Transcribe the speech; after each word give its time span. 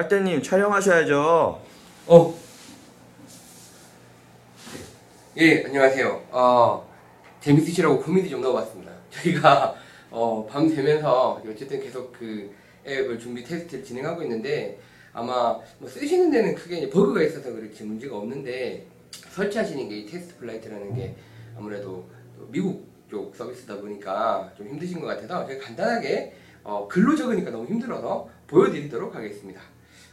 빨대님 0.00 0.42
촬영하셔야죠. 0.42 1.58
어. 2.08 2.34
예, 5.38 5.64
안녕하세요. 5.64 6.22
어, 6.32 6.86
재밌으시라고 7.40 8.02
코미디 8.02 8.28
좀 8.28 8.42
넣어봤습니다. 8.42 8.92
저희가 9.08 9.74
어, 10.10 10.46
밤 10.50 10.68
새면서 10.68 11.40
어쨌든 11.48 11.80
계속 11.80 12.12
그 12.12 12.54
앱을 12.86 13.18
준비 13.18 13.42
테스트를 13.42 13.82
진행하고 13.82 14.20
있는데 14.24 14.78
아마 15.14 15.58
뭐 15.78 15.88
쓰시는 15.88 16.30
데는 16.30 16.54
크게 16.56 16.90
버그가 16.90 17.22
있어서 17.22 17.50
그렇지 17.54 17.84
문제가 17.84 18.18
없는데 18.18 18.86
설치하시는 19.30 19.88
게 19.88 19.96
이 19.96 20.04
TestFlight라는 20.04 20.94
게 20.94 21.16
아무래도 21.56 22.06
또 22.36 22.46
미국 22.50 22.86
쪽 23.10 23.34
서비스다 23.34 23.78
보니까 23.78 24.52
좀 24.58 24.68
힘드신 24.68 25.00
것 25.00 25.06
같아서 25.06 25.46
제가 25.46 25.64
간단하게 25.64 26.36
어, 26.64 26.86
글로 26.86 27.16
적으니까 27.16 27.50
너무 27.50 27.64
힘들어서 27.66 28.28
보여드리도록 28.46 29.14
하겠습니다. 29.14 29.62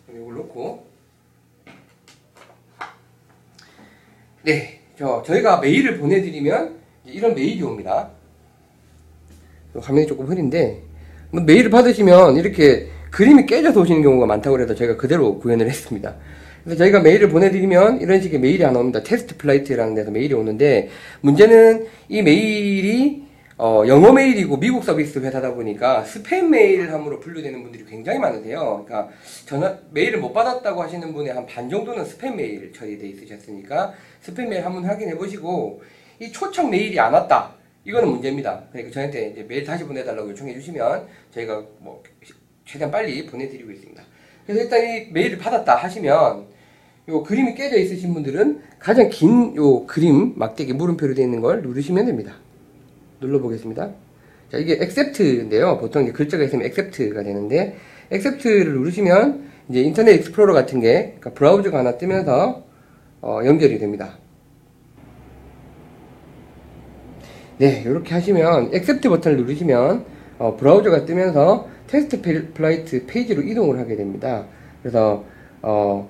이걸 0.09 0.35
놓고 0.35 0.85
네, 4.43 4.79
저 4.97 5.23
저희가 5.25 5.59
메일을 5.61 5.99
보내드리면 5.99 6.75
이런 7.05 7.33
메일이 7.33 7.61
옵니다. 7.63 8.09
화면이 9.75 10.05
조금 10.07 10.25
흐린데 10.27 10.81
뭐 11.31 11.41
메일을 11.43 11.69
받으시면 11.69 12.37
이렇게 12.37 12.89
그림이 13.09 13.45
깨져서 13.45 13.81
오시는 13.81 14.01
경우가 14.03 14.25
많다고 14.25 14.59
해서 14.59 14.75
저희가 14.75 14.97
그대로 14.97 15.39
구현을 15.39 15.67
했습니다. 15.67 16.15
그래서 16.63 16.79
저희가 16.79 17.01
메일을 17.01 17.29
보내드리면 17.29 18.01
이런 18.01 18.21
식의 18.21 18.39
메일이 18.39 18.63
하나 18.63 18.79
옵니다. 18.79 19.03
TestFlight라는 19.03 19.95
데서 19.95 20.11
메일이 20.11 20.33
오는데 20.33 20.89
문제는 21.21 21.87
이 22.09 22.21
메일이 22.21 23.22
어, 23.65 23.87
영어 23.87 24.11
메일이고 24.11 24.57
미국 24.57 24.83
서비스 24.83 25.19
회사다 25.19 25.53
보니까 25.53 26.03
스팸 26.03 26.49
메일함으로 26.49 27.21
분류되는 27.21 27.63
분들이 27.63 27.85
굉장히 27.85 28.19
많으세요. 28.19 28.83
그러니까 28.85 29.09
저희 29.45 29.77
메일을 29.91 30.19
못 30.19 30.33
받았다고 30.33 30.83
하시는 30.83 31.13
분의 31.13 31.31
한 31.33 31.45
반 31.45 31.69
정도는 31.69 32.03
스팸 32.03 32.35
메일 32.35 32.73
처리돼 32.73 33.07
있으셨으니까 33.07 33.93
스팸 34.21 34.47
메일 34.49 34.65
한번 34.65 34.83
확인해 34.83 35.15
보시고 35.15 35.81
이 36.19 36.29
초청 36.29 36.71
메일이 36.71 36.99
안 36.99 37.13
왔다. 37.13 37.55
이거는 37.85 38.09
문제입니다. 38.09 38.65
그러니까 38.73 38.93
저한테 38.93 39.29
이제 39.29 39.45
메일 39.47 39.63
다시 39.63 39.85
보내달라고 39.85 40.29
요청해 40.31 40.53
주시면 40.55 41.07
저희가 41.33 41.63
뭐 41.79 42.03
최대한 42.65 42.91
빨리 42.91 43.25
보내드리고 43.25 43.71
있습니다. 43.71 44.03
그래서 44.45 44.61
일단 44.63 44.83
이 44.83 45.07
메일을 45.13 45.37
받았다 45.37 45.73
하시면 45.77 46.47
요 47.07 47.23
그림이 47.23 47.55
깨져 47.55 47.77
있으신 47.77 48.13
분들은 48.13 48.61
가장 48.77 49.07
긴 49.07 49.55
요 49.55 49.85
그림 49.85 50.33
막대기 50.35 50.73
물음표로 50.73 51.13
되어 51.13 51.23
있는 51.23 51.39
걸 51.39 51.61
누르시면 51.61 52.05
됩니다. 52.07 52.42
눌러보겠습니다. 53.23 53.91
자, 54.51 54.57
이게 54.57 54.73
accept인데요. 54.73 55.77
보통 55.79 56.03
이제 56.03 56.11
글자가 56.11 56.43
있으면 56.43 56.65
accept가 56.65 57.23
되는데, 57.23 57.75
accept를 58.11 58.73
누르시면 58.73 59.43
이제 59.69 59.81
Internet 59.81 60.15
Explorer 60.15 60.53
같은 60.53 60.79
게, 60.79 61.15
그러니까 61.19 61.31
브라우저가 61.31 61.79
하나 61.79 61.97
뜨면서 61.97 62.63
어, 63.21 63.39
연결이 63.45 63.79
됩니다. 63.79 64.17
네, 67.57 67.83
이렇게 67.85 68.13
하시면 68.13 68.71
accept 68.73 69.07
버튼을 69.07 69.37
누르시면 69.37 70.05
어, 70.39 70.57
브라우저가 70.57 71.05
뜨면서 71.05 71.69
TestFlight 71.87 73.05
페이지로 73.05 73.43
이동을 73.43 73.79
하게 73.79 73.95
됩니다. 73.95 74.45
그래서 74.81 75.23
어, 75.61 76.09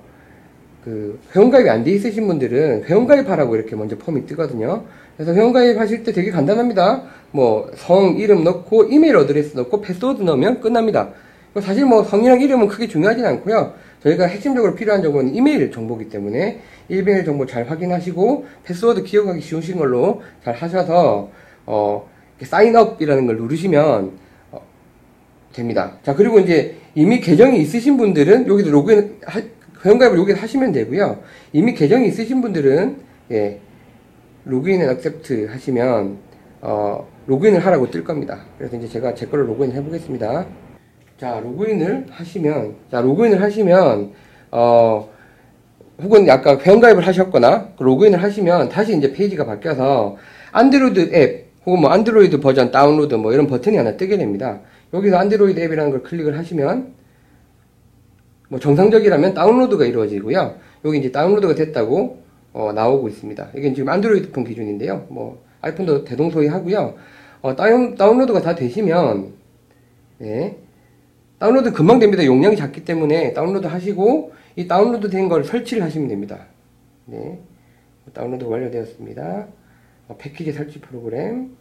그 0.84 1.18
회원가입이 1.34 1.70
안 1.70 1.82
돼 1.82 1.92
있으신 1.92 2.26
분들은 2.26 2.84
회원가입하라고 2.84 3.56
이렇게 3.56 3.74
먼저 3.74 3.96
폼이 3.96 4.26
뜨거든요. 4.26 4.84
그래서 5.16 5.32
회원가입 5.32 5.78
하실 5.78 6.04
때 6.04 6.12
되게 6.12 6.30
간단합니다. 6.30 7.04
뭐 7.30 7.70
성, 7.74 8.16
이름 8.18 8.44
넣고 8.44 8.84
이메일 8.84 9.16
어드레스 9.16 9.56
넣고 9.56 9.80
패스워드 9.80 10.22
넣으면 10.22 10.60
끝납니다. 10.60 11.10
사실 11.60 11.86
뭐 11.86 12.02
성이랑 12.02 12.40
이름은 12.40 12.68
크게 12.68 12.88
중요하진 12.88 13.24
않고요. 13.24 13.74
저희가 14.02 14.26
핵심적으로 14.26 14.74
필요한 14.74 15.02
정보는 15.02 15.34
이메일 15.34 15.70
정보기 15.70 16.10
때문에 16.10 16.60
이메일 16.88 17.24
정보 17.24 17.46
잘 17.46 17.70
확인하시고 17.70 18.44
패스워드 18.64 19.04
기억하기 19.04 19.40
쉬우신 19.40 19.78
걸로 19.78 20.22
잘 20.44 20.54
하셔서 20.54 21.30
어 21.64 22.10
sign 22.42 22.68
up이라는 22.68 23.26
걸 23.26 23.36
누르시면 23.38 24.12
어, 24.50 24.60
됩니다. 25.54 25.96
자 26.02 26.14
그리고 26.14 26.40
이제 26.40 26.76
이미 26.94 27.20
계정이 27.20 27.58
있으신 27.60 27.96
분들은 27.96 28.48
여기도 28.48 28.70
로그인 28.70 29.20
하, 29.24 29.40
회원가입을 29.84 30.18
여기서 30.18 30.40
하시면 30.40 30.72
되고요. 30.72 31.20
이미 31.52 31.74
계정이 31.74 32.08
있으신 32.08 32.40
분들은 32.40 32.96
예, 33.32 33.60
login 34.44 34.82
and 34.82 34.90
accept 34.90 35.46
하시면 35.50 36.18
어, 36.62 37.06
로그인을 37.26 37.64
하라고 37.64 37.90
뜰 37.90 38.04
겁니다. 38.04 38.40
그래서 38.56 38.76
이제 38.76 38.88
제가 38.88 39.14
제 39.14 39.26
거를 39.26 39.48
로그인 39.48 39.72
해보겠습니다. 39.72 40.46
자, 41.18 41.40
로그인을 41.40 42.06
하시면, 42.10 42.74
자, 42.90 43.00
로그인을 43.00 43.40
하시면, 43.40 44.12
어, 44.50 45.08
혹은 46.02 46.28
아까 46.28 46.58
회원가입을 46.58 47.06
하셨거나, 47.06 47.74
로그인을 47.78 48.22
하시면 48.22 48.68
다시 48.68 48.96
이제 48.96 49.12
페이지가 49.12 49.44
바뀌어서 49.44 50.16
안드로이드 50.52 51.14
앱, 51.14 51.50
혹은 51.66 51.82
뭐 51.82 51.90
안드로이드 51.90 52.40
버전 52.40 52.70
다운로드 52.70 53.14
뭐 53.14 53.32
이런 53.32 53.46
버튼이 53.46 53.76
하나 53.76 53.96
뜨게 53.96 54.16
됩니다. 54.16 54.60
여기서 54.92 55.16
안드로이드 55.18 55.60
앱이라는 55.60 55.90
걸 55.90 56.02
클릭을 56.02 56.36
하시면, 56.36 56.94
뭐 58.54 58.60
정상적이라면 58.60 59.34
다운로드가 59.34 59.84
이루어지고요. 59.84 60.54
여기 60.84 60.98
이제 60.98 61.10
다운로드가 61.10 61.56
됐다고 61.56 62.22
어, 62.52 62.72
나오고 62.72 63.08
있습니다. 63.08 63.48
이게 63.56 63.74
지금 63.74 63.88
안드로이드 63.88 64.30
폰 64.30 64.44
기준인데요. 64.44 65.08
뭐 65.08 65.42
아이폰도 65.60 66.04
대동소이 66.04 66.46
하고요. 66.46 66.94
어, 67.42 67.56
다운, 67.56 67.96
다운로드가 67.96 68.42
다 68.42 68.54
되시면 68.54 69.32
예, 70.22 70.56
다운로드 71.40 71.72
금방 71.72 71.98
됩니다. 71.98 72.24
용량이 72.24 72.54
작기 72.56 72.84
때문에 72.84 73.32
다운로드 73.32 73.66
하시고 73.66 74.32
이 74.54 74.68
다운로드 74.68 75.10
된 75.10 75.28
걸 75.28 75.42
설치를 75.42 75.82
하시면 75.82 76.06
됩니다. 76.06 76.46
네, 77.06 77.40
다운로드 78.12 78.44
완료되었습니다. 78.44 79.48
어, 80.06 80.16
패키지 80.16 80.52
설치 80.52 80.80
프로그램 80.80 81.56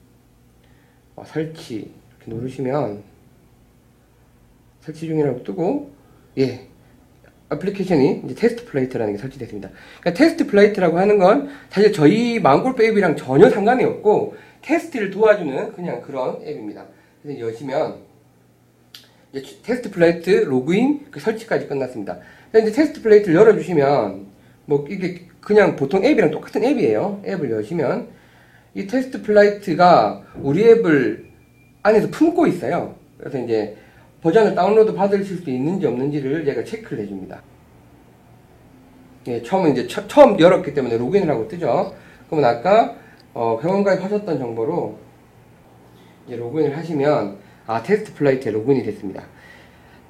어, 1.15 1.23
설치 1.25 1.91
이렇게 2.19 2.31
누르시면 2.35 3.01
설치 4.81 5.07
중이라고 5.07 5.43
뜨고 5.43 5.89
예 6.37 6.67
애플리케이션이 7.53 8.21
이제 8.25 8.35
TestFlight라는 8.35 9.13
게 9.13 9.19
설치됐습니다. 9.19 9.69
그러니까 9.99 10.17
TestFlight라고 10.17 10.97
하는 10.99 11.17
건 11.17 11.49
사실 11.69 11.91
저희 11.93 12.39
맘골 12.39 12.75
앱이랑 12.81 13.15
전혀 13.15 13.49
상관이 13.49 13.83
없고 13.83 14.35
테스트를 14.61 15.11
도와주는 15.11 15.73
그냥 15.73 16.01
그런 16.01 16.41
앱입니다. 16.45 16.85
그래서 17.21 17.39
여시면 17.39 17.95
TestFlight 19.63 20.29
로그인 20.29 21.07
그 21.11 21.19
설치까지 21.19 21.67
끝났습니다. 21.67 22.19
이제 22.55 22.71
TestFlight를 22.71 23.35
열어주시면 23.35 24.27
뭐 24.65 24.85
이게 24.89 25.27
그냥 25.41 25.75
보통 25.75 26.05
앱이랑 26.05 26.31
똑같은 26.31 26.63
앱이에요. 26.63 27.21
앱을 27.25 27.51
여시면 27.51 28.07
이 28.75 28.87
TestFlight가 28.87 30.23
우리 30.41 30.63
앱을 30.63 31.25
안에서 31.83 32.09
품고 32.09 32.47
있어요. 32.47 32.95
그래서 33.17 33.39
이제 33.39 33.75
버전을 34.23 34.55
다운로드 34.55 34.95
받으실 34.95 35.37
수 35.37 35.49
있는지 35.49 35.85
없는지를 35.85 36.45
제가 36.45 36.63
체크를 36.63 37.03
해줍니다. 37.03 37.41
예, 39.27 39.41
처음은 39.41 39.71
이제 39.71 39.87
처, 39.87 40.23
음 40.23 40.39
열었기 40.39 40.73
때문에 40.73 40.97
로그인을 40.97 41.29
하라고 41.29 41.47
뜨죠. 41.47 41.93
그러면 42.29 42.49
아까 42.49 42.95
어, 43.33 43.59
회원 43.61 43.83
가입 43.83 44.01
하셨던 44.01 44.39
정보로 44.39 44.97
이제 46.25 46.37
로그인을 46.37 46.77
하시면 46.77 47.37
아 47.67 47.83
TestFlight에 47.83 48.51
로그인이 48.51 48.83
됐습니다. 48.83 49.23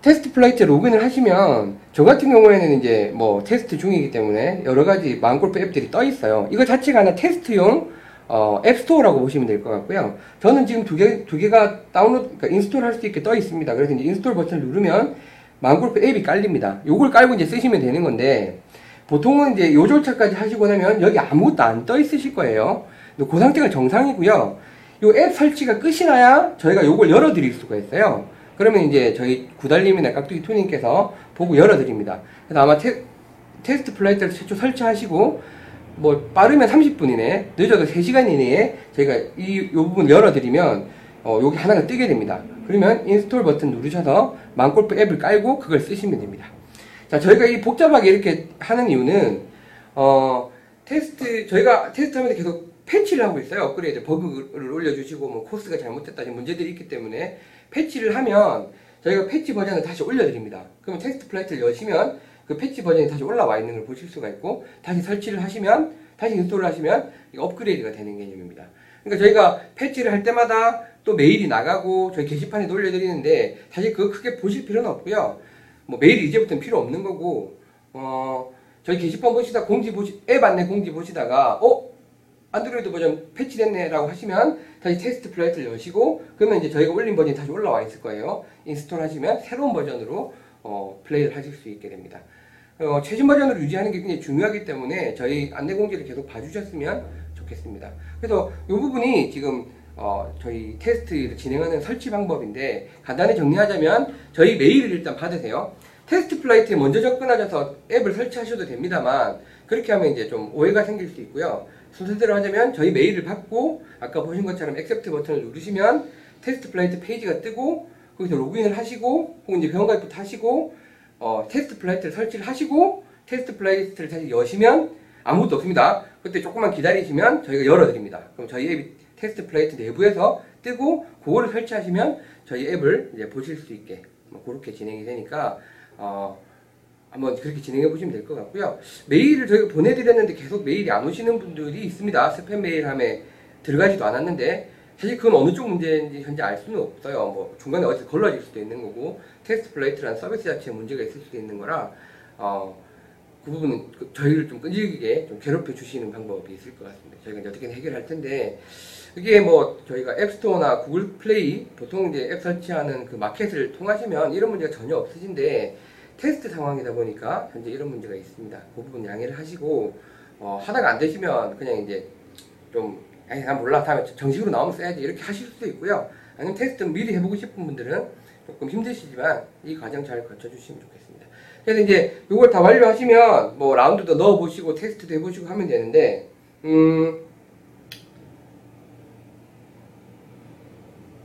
TestFlight에 0.01 0.67
로그인을 0.67 1.03
하시면 1.03 1.77
저 1.91 2.03
같은 2.03 2.31
경우에는 2.31 2.79
이제 2.79 3.11
뭐 3.15 3.43
테스트 3.43 3.77
중이기 3.77 4.11
때문에 4.11 4.63
여러 4.65 4.83
가지 4.85 5.15
맘골프 5.15 5.59
앱들이 5.59 5.89
떠 5.89 6.03
있어요. 6.03 6.47
이거 6.51 6.65
자체가 6.65 6.99
하나 6.99 7.15
테스트용 7.15 7.91
어, 8.27 8.61
App 8.65 8.79
Store라고 8.79 9.19
보시면 9.19 9.47
될 9.47 9.61
것 9.63 9.69
같고요. 9.69 10.15
저는 10.41 10.65
지금 10.65 10.83
두 10.85 10.95
개, 10.95 11.25
두 11.25 11.37
개가 11.37 11.79
다운로드, 11.91 12.37
그러니까 12.37 12.47
install 12.47 12.83
할 12.83 12.93
수 12.93 13.05
있게 13.05 13.21
떠 13.21 13.35
있습니다. 13.35 13.73
그래서 13.75 13.93
이제 13.93 14.03
install 14.03 14.33
버튼을 14.35 14.63
누르면 14.65 15.15
맘골프 15.59 16.03
앱이 16.03 16.23
깔립니다. 16.23 16.79
요걸 16.85 17.11
깔고 17.11 17.35
이제 17.35 17.45
쓰시면 17.45 17.81
되는 17.81 18.03
건데, 18.03 18.59
보통은 19.07 19.53
이제 19.53 19.73
요 19.73 19.85
절차까지 19.87 20.35
하시고 20.35 20.67
나면 20.67 21.01
여기 21.01 21.19
아무것도 21.19 21.61
안 21.63 21.85
떠 21.85 21.97
있으실 21.99 22.33
거예요. 22.33 22.85
그 23.17 23.37
상태가 23.39 23.69
정상이고요. 23.69 24.57
요 25.03 25.13
앱 25.15 25.33
설치가 25.33 25.79
끝이 25.79 26.05
나야 26.05 26.53
저희가 26.57 26.85
요걸 26.85 27.09
열어드릴 27.09 27.53
수가 27.53 27.75
있어요. 27.75 28.25
그러면 28.57 28.83
이제 28.83 29.13
저희 29.13 29.49
구달님이나 29.57 30.13
깍두기 30.13 30.41
투님께서 30.41 31.13
보고 31.35 31.57
열어드립니다. 31.57 32.21
그래서 32.47 32.61
아마 32.61 32.77
테, 32.77 33.03
TestFlight를 33.63 34.31
최초 34.31 34.55
설치하시고, 34.55 35.41
뭐 35.95 36.29
빠르면 36.33 36.67
30분 36.67 37.09
이내, 37.09 37.47
늦어도 37.57 37.85
3시간 37.85 38.29
이내에 38.29 38.77
저희가 38.95 39.15
이, 39.37 39.69
요 39.73 39.87
부분 39.87 40.09
열어드리면 40.09 40.87
어, 41.23 41.39
여기 41.41 41.57
하나가 41.57 41.85
뜨게 41.87 42.07
됩니다. 42.07 42.43
그러면 42.67 43.07
install 43.07 43.43
버튼 43.43 43.71
누르셔서 43.71 44.35
맘골프 44.55 44.99
앱을 44.99 45.17
깔고 45.17 45.59
그걸 45.59 45.79
쓰시면 45.79 46.19
됩니다. 46.19 46.47
자, 47.07 47.19
저희가 47.19 47.45
이 47.45 47.61
복잡하게 47.61 48.09
이렇게 48.09 48.47
하는 48.59 48.89
이유는 48.89 49.41
어, 49.95 50.51
테스트 50.85 51.47
저희가 51.47 51.93
테스트하면서 51.93 52.37
계속 52.37 52.73
패치를 52.85 53.23
하고 53.23 53.39
있어요. 53.39 53.63
업그레이드 53.63 54.03
버그를 54.03 54.71
올려주시고 54.71 55.29
뭐 55.29 55.43
코스가 55.43 55.77
잘못됐다 55.77 56.23
문제들이 56.23 56.71
있기 56.71 56.87
때문에 56.87 57.39
패치를 57.71 58.15
하면 58.15 58.67
저희가 59.03 59.27
패치 59.27 59.53
버전을 59.53 59.83
다시 59.83 60.03
올려드립니다. 60.03 60.63
그러면 60.81 61.01
TestFlight를 61.01 61.63
여시면 61.69 62.19
그 62.45 62.57
패치 62.57 62.83
버전이 62.83 63.07
다시 63.07 63.23
올라와 63.23 63.59
있는 63.59 63.75
걸 63.75 63.85
보실 63.85 64.07
수가 64.09 64.29
있고 64.29 64.65
다시 64.81 65.01
설치를 65.01 65.41
하시면 65.41 65.95
다시 66.17 66.35
install을 66.35 66.65
하시면 66.65 67.11
업그레이드가 67.37 67.91
되는 67.91 68.17
개념입니다. 68.17 68.65
그러니까 69.03 69.25
저희가 69.25 69.61
패치를 69.75 70.11
할 70.11 70.23
때마다 70.23 70.83
또 71.03 71.15
메일이 71.15 71.47
나가고 71.47 72.11
저희 72.13 72.25
게시판에 72.25 72.69
올려드리는데 72.71 73.59
사실 73.71 73.93
그거 73.93 74.11
크게 74.11 74.37
보실 74.37 74.65
필요는 74.65 74.89
없고요. 74.89 75.39
뭐 75.85 75.99
메일이 75.99 76.27
이제부터는 76.29 76.61
필요 76.61 76.79
없는 76.79 77.03
거고 77.03 77.57
어 77.91 78.53
저희 78.83 78.97
게시판 78.97 79.33
보시다 79.33 79.65
공지 79.65 79.91
보시 79.91 80.21
앱 80.29 80.43
안내 80.43 80.65
공지 80.65 80.91
보시다가 80.91 81.59
어 81.61 81.93
안드로이드 82.51 82.91
버전 82.91 83.33
패치됐네라고 83.33 84.07
하시면 84.07 84.59
다시 84.81 84.97
TestFlight를 84.99 85.73
여시고 85.73 86.23
그러면 86.37 86.59
이제 86.59 86.69
저희가 86.69 86.93
올린 86.93 87.15
버전이 87.15 87.35
다시 87.35 87.49
올라와 87.51 87.81
있을 87.81 87.99
거예요. 88.01 88.45
install 88.65 89.01
하시면 89.01 89.41
새로운 89.41 89.73
버전으로 89.73 90.33
어, 90.63 91.01
플레이를 91.05 91.35
하실 91.35 91.53
수 91.53 91.69
있게 91.69 91.89
됩니다. 91.89 92.19
어, 92.79 93.01
최신 93.01 93.27
버전으로 93.27 93.59
유지하는 93.59 93.91
게 93.91 93.99
굉장히 93.99 94.21
중요하기 94.21 94.65
때문에 94.65 95.13
저희 95.15 95.51
안내 95.53 95.73
공지를 95.73 96.05
계속 96.05 96.25
봐주셨으면 96.27 97.05
좋겠습니다. 97.35 97.91
그래서 98.19 98.51
이 98.67 98.71
부분이 98.71 99.31
지금 99.31 99.65
어, 99.95 100.33
저희 100.41 100.77
테스트를 100.79 101.37
진행하는 101.37 101.79
설치 101.79 102.09
방법인데 102.09 102.89
간단히 103.03 103.35
정리하자면 103.35 104.15
저희 104.33 104.57
메일을 104.57 104.91
일단 104.91 105.15
받으세요. 105.15 105.75
TestFlight에 106.07 106.75
먼저 106.75 106.99
접근하셔서 106.99 107.75
앱을 107.91 108.13
설치하셔도 108.13 108.65
됩니다만 108.65 109.39
그렇게 109.67 109.91
하면 109.93 110.11
이제 110.11 110.27
좀 110.27 110.51
오해가 110.53 110.83
생길 110.83 111.07
수 111.09 111.21
있고요. 111.21 111.67
순서대로 111.91 112.35
하자면 112.35 112.73
저희 112.73 112.91
메일을 112.91 113.23
받고 113.23 113.83
아까 113.99 114.23
보신 114.23 114.43
것처럼 114.43 114.77
accept 114.77 115.11
버튼을 115.11 115.43
누르시면 115.43 116.09
TestFlight 116.41 116.99
페이지가 116.99 117.41
뜨고 117.41 117.87
거기서 118.17 118.35
로그인을 118.35 118.77
하시고 118.77 119.41
혹은 119.47 119.59
이제 119.59 119.71
회원 119.71 119.87
가입부터 119.87 120.15
하시고 120.17 120.75
어, 121.19 121.47
TestFlight를 121.49 122.11
설치를 122.11 122.47
하시고 122.47 123.03
TestFlight를 123.25 124.09
다시 124.09 124.29
여시면 124.29 124.91
아무것도 125.23 125.55
없습니다. 125.57 126.03
그때 126.21 126.41
조금만 126.41 126.71
기다리시면 126.71 127.43
저희가 127.43 127.65
열어드립니다. 127.65 128.29
그럼 128.35 128.47
저희 128.47 128.71
앱이 128.71 128.91
TestFlight 129.15 129.75
내부에서 129.81 130.41
뜨고 130.61 131.05
그거를 131.23 131.49
설치하시면 131.49 132.19
저희 132.45 132.67
앱을 132.67 133.11
이제 133.15 133.29
보실 133.29 133.55
수 133.57 133.73
있게 133.73 134.01
뭐 134.29 134.43
그렇게 134.43 134.71
진행이 134.73 135.05
되니까 135.05 135.57
어, 135.97 136.37
한번 137.09 137.35
그렇게 137.35 137.61
진행해 137.61 137.89
보시면 137.89 138.11
될 138.11 138.25
것 138.25 138.35
같고요. 138.35 138.79
메일을 139.07 139.47
저희가 139.47 139.67
보내드렸는데 139.73 140.33
계속 140.33 140.65
메일이 140.65 140.89
안 140.91 141.07
오시는 141.07 141.39
분들이 141.39 141.85
있습니다. 141.85 142.33
스팸 142.35 142.57
메일 142.57 142.87
함에 142.87 143.23
들어가지도 143.63 144.03
않았는데 144.03 144.69
사실 144.97 145.17
그건 145.17 145.35
어느 145.41 145.53
쪽 145.53 145.69
문제인지 145.69 146.21
현재 146.21 146.43
알 146.43 146.57
수는 146.57 146.79
없어요. 146.79 147.31
뭐 147.31 147.55
중간에 147.61 147.85
어디서 147.85 148.07
걸러질 148.07 148.41
수도 148.41 148.59
있는 148.59 148.81
거고 148.81 149.19
TestFlight라는 149.43 150.19
서비스 150.19 150.43
자체에 150.43 150.73
문제가 150.73 151.03
있을 151.03 151.21
수도 151.21 151.37
있는 151.37 151.57
거라 151.57 151.91
어, 152.37 152.81
그 153.43 153.51
부분은 153.51 153.91
그 153.91 154.09
저희를 154.13 154.47
좀 154.47 154.61
끈질기게 154.61 155.27
좀 155.27 155.39
괴롭혀 155.39 155.73
주시는 155.73 156.11
방법이 156.11 156.53
있을 156.53 156.77
것 156.77 156.85
같습니다. 156.85 157.17
저희가 157.25 157.39
이제 157.41 157.49
어떻게 157.49 157.69
해결할 157.69 158.05
텐데 158.05 158.59
이게 159.15 159.41
뭐 159.41 159.83
저희가 159.87 160.15
앱스토어나 160.17 160.79
구글 160.79 161.09
플레이 161.13 161.65
보통 161.75 162.09
이제 162.09 162.29
앱 162.31 162.41
설치하는 162.41 163.05
그 163.05 163.15
마켓을 163.15 163.73
통하시면 163.73 164.33
이런 164.33 164.51
문제가 164.51 164.71
전혀 164.71 164.95
없으신데 164.95 165.77
테스트 166.17 166.49
상황이다 166.49 166.93
보니까 166.93 167.49
현재 167.51 167.69
이런 167.69 167.89
문제가 167.89 168.15
있습니다. 168.15 168.57
그 168.75 168.83
부분 168.83 169.05
양해를 169.05 169.37
하시고 169.37 169.93
어, 170.39 170.59
하다가 170.63 170.91
안 170.91 170.99
되시면 170.99 171.57
그냥 171.57 171.79
이제 171.79 172.07
좀 172.71 172.99
아니 173.33 173.43
난 173.43 173.57
몰라. 173.57 173.83
다음에 173.83 174.03
정식으로 174.15 174.51
나오면 174.51 174.77
써야지. 174.77 175.01
이렇게 175.01 175.19
하실 175.23 175.47
수도 175.47 175.65
있고요. 175.65 176.07
아니면 176.37 176.55
테스트 176.55 176.83
미리 176.83 177.15
해보고 177.15 177.35
싶은 177.35 177.65
분들은 177.65 178.05
조금 178.45 178.69
힘드시지만 178.69 179.41
이 179.63 179.75
과정 179.75 180.05
잘 180.05 180.23
거쳐주시면 180.27 180.81
좋겠습니다. 180.81 181.25
그래서 181.65 181.81
이제 181.81 182.21
이걸 182.29 182.51
다 182.51 182.61
완료하시면 182.61 183.57
뭐 183.57 183.75
라운드도 183.75 184.15
넣어보시고 184.15 184.75
테스트도 184.75 185.15
해보시고 185.15 185.47
하면 185.47 185.67
되는데 185.67 186.29
음 186.65 187.21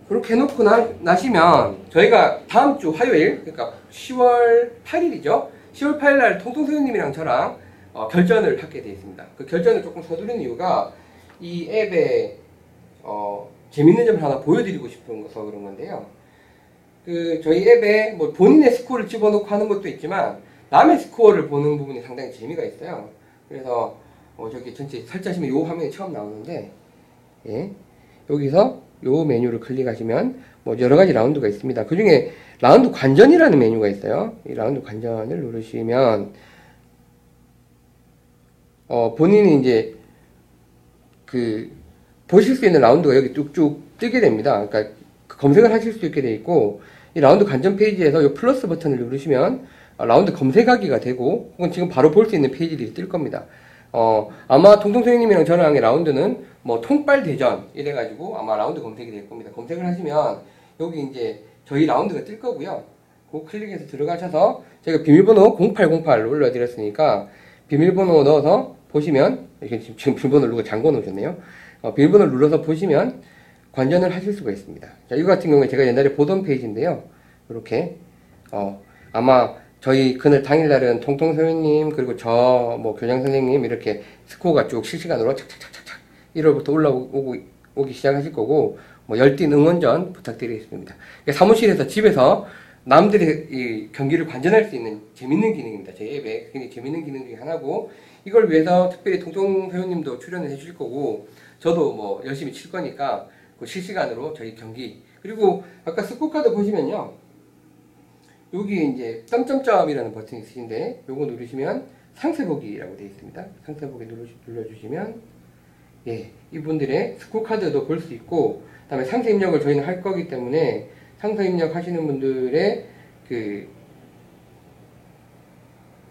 그렇게 0.08 0.32
해놓고 0.32 0.62
나, 0.62 0.88
나시면 1.00 1.90
저희가 1.90 2.46
다음 2.48 2.78
주 2.78 2.90
화요일 2.90 3.40
그러니까 3.40 3.74
10월 3.90 4.70
8일이죠? 4.84 5.48
10월 5.74 6.00
8일 6.00 6.16
날 6.16 6.38
통통소연님이랑 6.38 7.12
저랑 7.12 7.58
어, 7.92 8.08
결전을 8.08 8.62
하게 8.62 8.80
되어 8.80 8.92
있습니다. 8.92 9.26
그 9.36 9.44
결전을 9.44 9.82
조금 9.82 10.00
서두르는 10.02 10.40
이유가 10.40 10.94
이 11.40 11.68
앱에 11.70 12.36
어, 13.02 13.48
재밌는 13.70 14.06
점을 14.06 14.22
하나 14.22 14.40
보여드리고 14.40 14.88
싶어서 14.88 15.44
그런 15.44 15.64
건데요 15.64 16.06
그 17.04 17.40
저희 17.42 17.68
앱에 17.68 18.12
뭐 18.12 18.32
본인의 18.32 18.72
스코어를 18.72 19.08
집어넣고 19.08 19.46
하는 19.46 19.68
것도 19.68 19.88
있지만 19.88 20.38
남의 20.70 20.98
스코어를 20.98 21.48
보는 21.48 21.78
부분이 21.78 22.02
상당히 22.02 22.32
재미가 22.32 22.64
있어요 22.64 23.08
그래서 23.48 23.96
어, 24.36 24.48
저기 24.50 24.74
전체 24.74 25.00
설치하시면 25.02 25.50
이 25.50 25.62
화면이 25.62 25.90
처음 25.90 26.12
나오는데 26.12 26.70
예. 27.48 27.70
여기서 28.30 28.82
요 29.04 29.24
메뉴를 29.24 29.60
클릭하시면 29.60 30.42
뭐 30.64 30.78
여러 30.80 30.96
가지 30.96 31.12
라운드가 31.12 31.48
있습니다. 31.48 31.86
그 31.86 31.96
중에 31.96 32.32
라운드 32.60 32.90
관전이라는 32.90 33.58
메뉴가 33.58 33.88
있어요. 33.88 34.36
이 34.46 34.54
라운드 34.54 34.82
관전을 34.82 35.40
누르시면 35.40 36.32
어 38.88 39.14
본인이 39.14 39.60
이제 39.60 39.97
그 41.30 41.70
보실 42.26 42.56
수 42.56 42.66
있는 42.66 42.80
라운드가 42.80 43.16
여기 43.16 43.32
쭉쭉 43.32 43.98
뜨게 43.98 44.20
됩니다. 44.20 44.66
그러니까 44.66 44.92
그 45.26 45.36
검색을 45.38 45.72
하실 45.72 45.92
수 45.92 46.06
있게 46.06 46.22
돼 46.22 46.32
있고 46.34 46.80
이 47.14 47.20
라운드 47.20 47.44
관전 47.44 47.76
페이지에서 47.76 48.22
이 48.22 48.34
플러스 48.34 48.66
버튼을 48.66 48.98
누르시면 48.98 49.66
어, 49.98 50.06
라운드 50.06 50.32
검색하기가 50.32 51.00
되고 51.00 51.52
혹은 51.58 51.72
지금 51.72 51.88
바로 51.88 52.10
볼 52.10 52.26
수 52.26 52.34
있는 52.34 52.50
페이지들이 52.50 52.94
뜰 52.94 53.08
겁니다. 53.08 53.44
어 53.92 54.30
아마 54.48 54.78
통통선생님이랑 54.78 55.44
저랑의 55.46 55.80
라운드는 55.80 56.44
뭐 56.62 56.80
통빨 56.80 57.22
대전 57.22 57.64
이래가지고 57.74 58.36
아마 58.36 58.56
라운드 58.56 58.82
검색이 58.82 59.10
될 59.10 59.28
겁니다. 59.28 59.50
검색을 59.54 59.86
하시면 59.86 60.38
여기 60.80 61.02
이제 61.02 61.42
저희 61.66 61.86
라운드가 61.86 62.24
뜰 62.24 62.38
거고요. 62.38 62.84
그 63.32 63.44
클릭해서 63.44 63.86
들어가셔서 63.86 64.62
제가 64.84 65.02
비밀번호 65.02 65.56
0808 65.58 66.26
올려드렸으니까 66.26 67.28
비밀번호 67.68 68.22
넣어서 68.24 68.76
보시면 68.90 69.48
지금 69.98 70.14
비밀번호를 70.14 70.50
누가 70.50 70.62
잠궈 70.62 70.90
놓으셨네요. 70.90 71.36
어, 71.82 71.94
비밀번호를 71.94 72.32
눌러서 72.32 72.62
보시면 72.62 73.22
관전을 73.72 74.14
하실 74.14 74.32
수가 74.32 74.50
있습니다. 74.50 74.88
자, 75.08 75.14
이거 75.14 75.28
같은 75.28 75.50
경우에 75.50 75.68
제가 75.68 75.86
옛날에 75.86 76.14
보던 76.14 76.42
페이지인데요. 76.42 77.04
이렇게 77.48 77.96
어, 78.50 78.82
아마 79.12 79.54
저희 79.80 80.18
그날 80.18 80.42
당일날은 80.42 81.00
통통 81.00 81.34
선생님 81.36 81.90
그리고 81.90 82.16
저 82.16 82.78
뭐 82.80 82.94
교장 82.94 83.22
선생님 83.22 83.64
이렇게 83.64 84.02
스코어가 84.26 84.68
쭉 84.68 84.84
실시간으로 84.84 85.34
착착착착착 85.34 85.98
1월부터 86.36 86.72
올라오고 86.72 87.36
오기 87.74 87.92
시작하실 87.92 88.32
거고 88.32 88.78
뭐 89.06 89.18
열띤 89.18 89.52
응원전 89.52 90.12
부탁드리겠습니다. 90.12 90.94
그러니까 91.24 91.38
사무실에서 91.38 91.86
집에서 91.86 92.46
남들의 92.88 93.48
이 93.50 93.92
경기를 93.92 94.26
관전할 94.26 94.64
수 94.64 94.74
있는 94.74 95.02
재밌는 95.14 95.52
기능입니다. 95.52 95.94
제 95.94 96.06
앱에 96.06 96.48
굉장히 96.52 96.70
재밌는 96.70 97.04
기능 97.04 97.26
중에 97.26 97.34
하나고 97.34 97.90
이걸 98.24 98.50
위해서 98.50 98.88
특별히 98.88 99.18
통통 99.18 99.70
회원님도 99.70 100.18
출연을 100.18 100.48
해주실 100.48 100.74
거고 100.74 101.28
저도 101.58 101.92
뭐 101.92 102.22
열심히 102.24 102.50
칠 102.50 102.70
거니까 102.72 103.28
그 103.60 103.66
실시간으로 103.66 104.32
저희 104.32 104.54
경기 104.54 105.02
그리고 105.20 105.64
아까 105.84 106.02
스코어 106.02 106.30
카드 106.30 106.50
보시면요 106.50 107.12
여기 108.54 108.86
이제 108.86 109.22
점점점이라는 109.26 110.14
버튼이 110.14 110.40
있으신데 110.40 111.02
요거 111.10 111.26
누르시면 111.26 111.84
상세 112.14 112.46
보기라고 112.46 112.96
되어 112.96 113.06
있습니다. 113.06 113.46
상세 113.66 113.86
보기 113.86 114.06
눌러, 114.06 114.24
눌러주시면 114.46 115.20
예, 116.06 116.30
이분들의 116.52 117.16
스코어 117.18 117.42
카드도 117.42 117.86
볼 117.86 118.00
수 118.00 118.14
있고 118.14 118.62
그다음에 118.84 119.04
상세 119.04 119.30
입력을 119.30 119.60
저희는 119.60 119.84
할 119.84 120.00
거기 120.00 120.26
때문에 120.26 120.88
상세 121.18 121.46
입력 121.46 121.74
하시는 121.74 122.06
분들의 122.06 122.86
그 123.28 123.68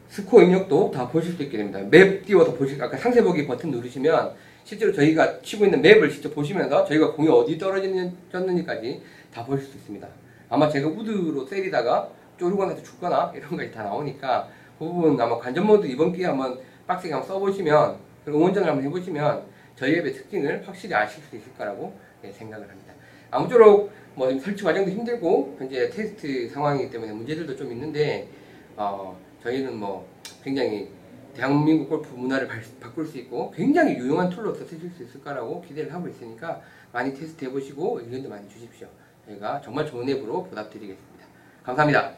스코어 0.09 0.43
입력도 0.43 0.91
다 0.91 1.07
보실 1.09 1.33
수 1.33 1.43
있게 1.43 1.57
됩니다. 1.57 1.79
맵 1.79 2.25
띄워서 2.25 2.53
보실 2.53 2.81
아까 2.81 2.97
상세 2.97 3.21
보기 3.23 3.47
버튼 3.47 3.71
누르시면 3.71 4.33
실제로 4.63 4.91
저희가 4.91 5.41
치고 5.41 5.65
있는 5.65 5.81
맵을 5.81 6.09
직접 6.09 6.33
보시면서 6.35 6.83
저희가 6.85 7.13
공이 7.13 7.29
어디 7.29 7.57
떨어졌는지까지 7.57 9.01
다 9.33 9.45
보실 9.45 9.65
수 9.65 9.77
있습니다. 9.77 10.07
아마 10.49 10.69
제가 10.69 10.87
우드로 10.87 11.45
때리다가 11.45 12.09
쪼르거나 12.37 12.75
죽거나 12.75 13.33
이런 13.35 13.55
것이 13.55 13.71
다 13.71 13.83
나오니까 13.83 14.49
그 14.77 14.85
부분 14.85 15.19
아마 15.19 15.37
관전 15.37 15.65
모드 15.65 15.87
이번 15.87 16.11
기회에 16.11 16.27
한번 16.27 16.59
빡세게 16.85 17.13
한번 17.13 17.27
써보시면 17.27 17.97
그리고 18.23 18.39
응원전을 18.39 18.67
한번 18.67 18.85
해보시면 18.85 19.43
저희 19.75 19.95
앱의 19.95 20.13
특징을 20.13 20.67
확실히 20.67 20.93
아실 20.95 21.23
수 21.23 21.35
있을 21.35 21.53
거라고 21.53 21.93
예, 22.23 22.31
생각을 22.31 22.69
합니다. 22.69 22.93
아무쪼록 23.31 23.91
뭐 24.17 24.27
설치 24.39 24.63
과정도 24.63 24.89
힘들고 24.89 25.57
현재 25.59 25.89
테스트 25.91 26.49
상황이기 26.49 26.89
때문에 26.89 27.11
문제들도 27.13 27.55
좀 27.55 27.71
있는데 27.71 28.27
어, 28.75 29.15
저희는 29.43 29.77
뭐 29.77 30.07
굉장히 30.43 30.89
대한민국 31.35 31.87
골프 31.87 32.15
문화를 32.15 32.47
발- 32.47 32.63
바꿀 32.79 33.05
수 33.05 33.19
있고 33.19 33.51
굉장히 33.51 33.93
유용한 33.95 34.31
툴로서 34.31 34.65
쓰실 34.65 34.89
수 34.97 35.03
있을 35.03 35.23
거라고 35.23 35.61
기대를 35.61 35.93
하고 35.93 36.07
있으니까 36.07 36.61
많이 36.91 37.13
테스트 37.13 37.45
해보시고 37.45 37.99
의견도 38.01 38.27
많이 38.29 38.49
주십시오. 38.49 38.87
저희가 39.27 39.61
정말 39.61 39.85
좋은 39.85 40.09
앱으로 40.09 40.45
보답드리겠습니다. 40.45 41.25
감사합니다. 41.63 42.15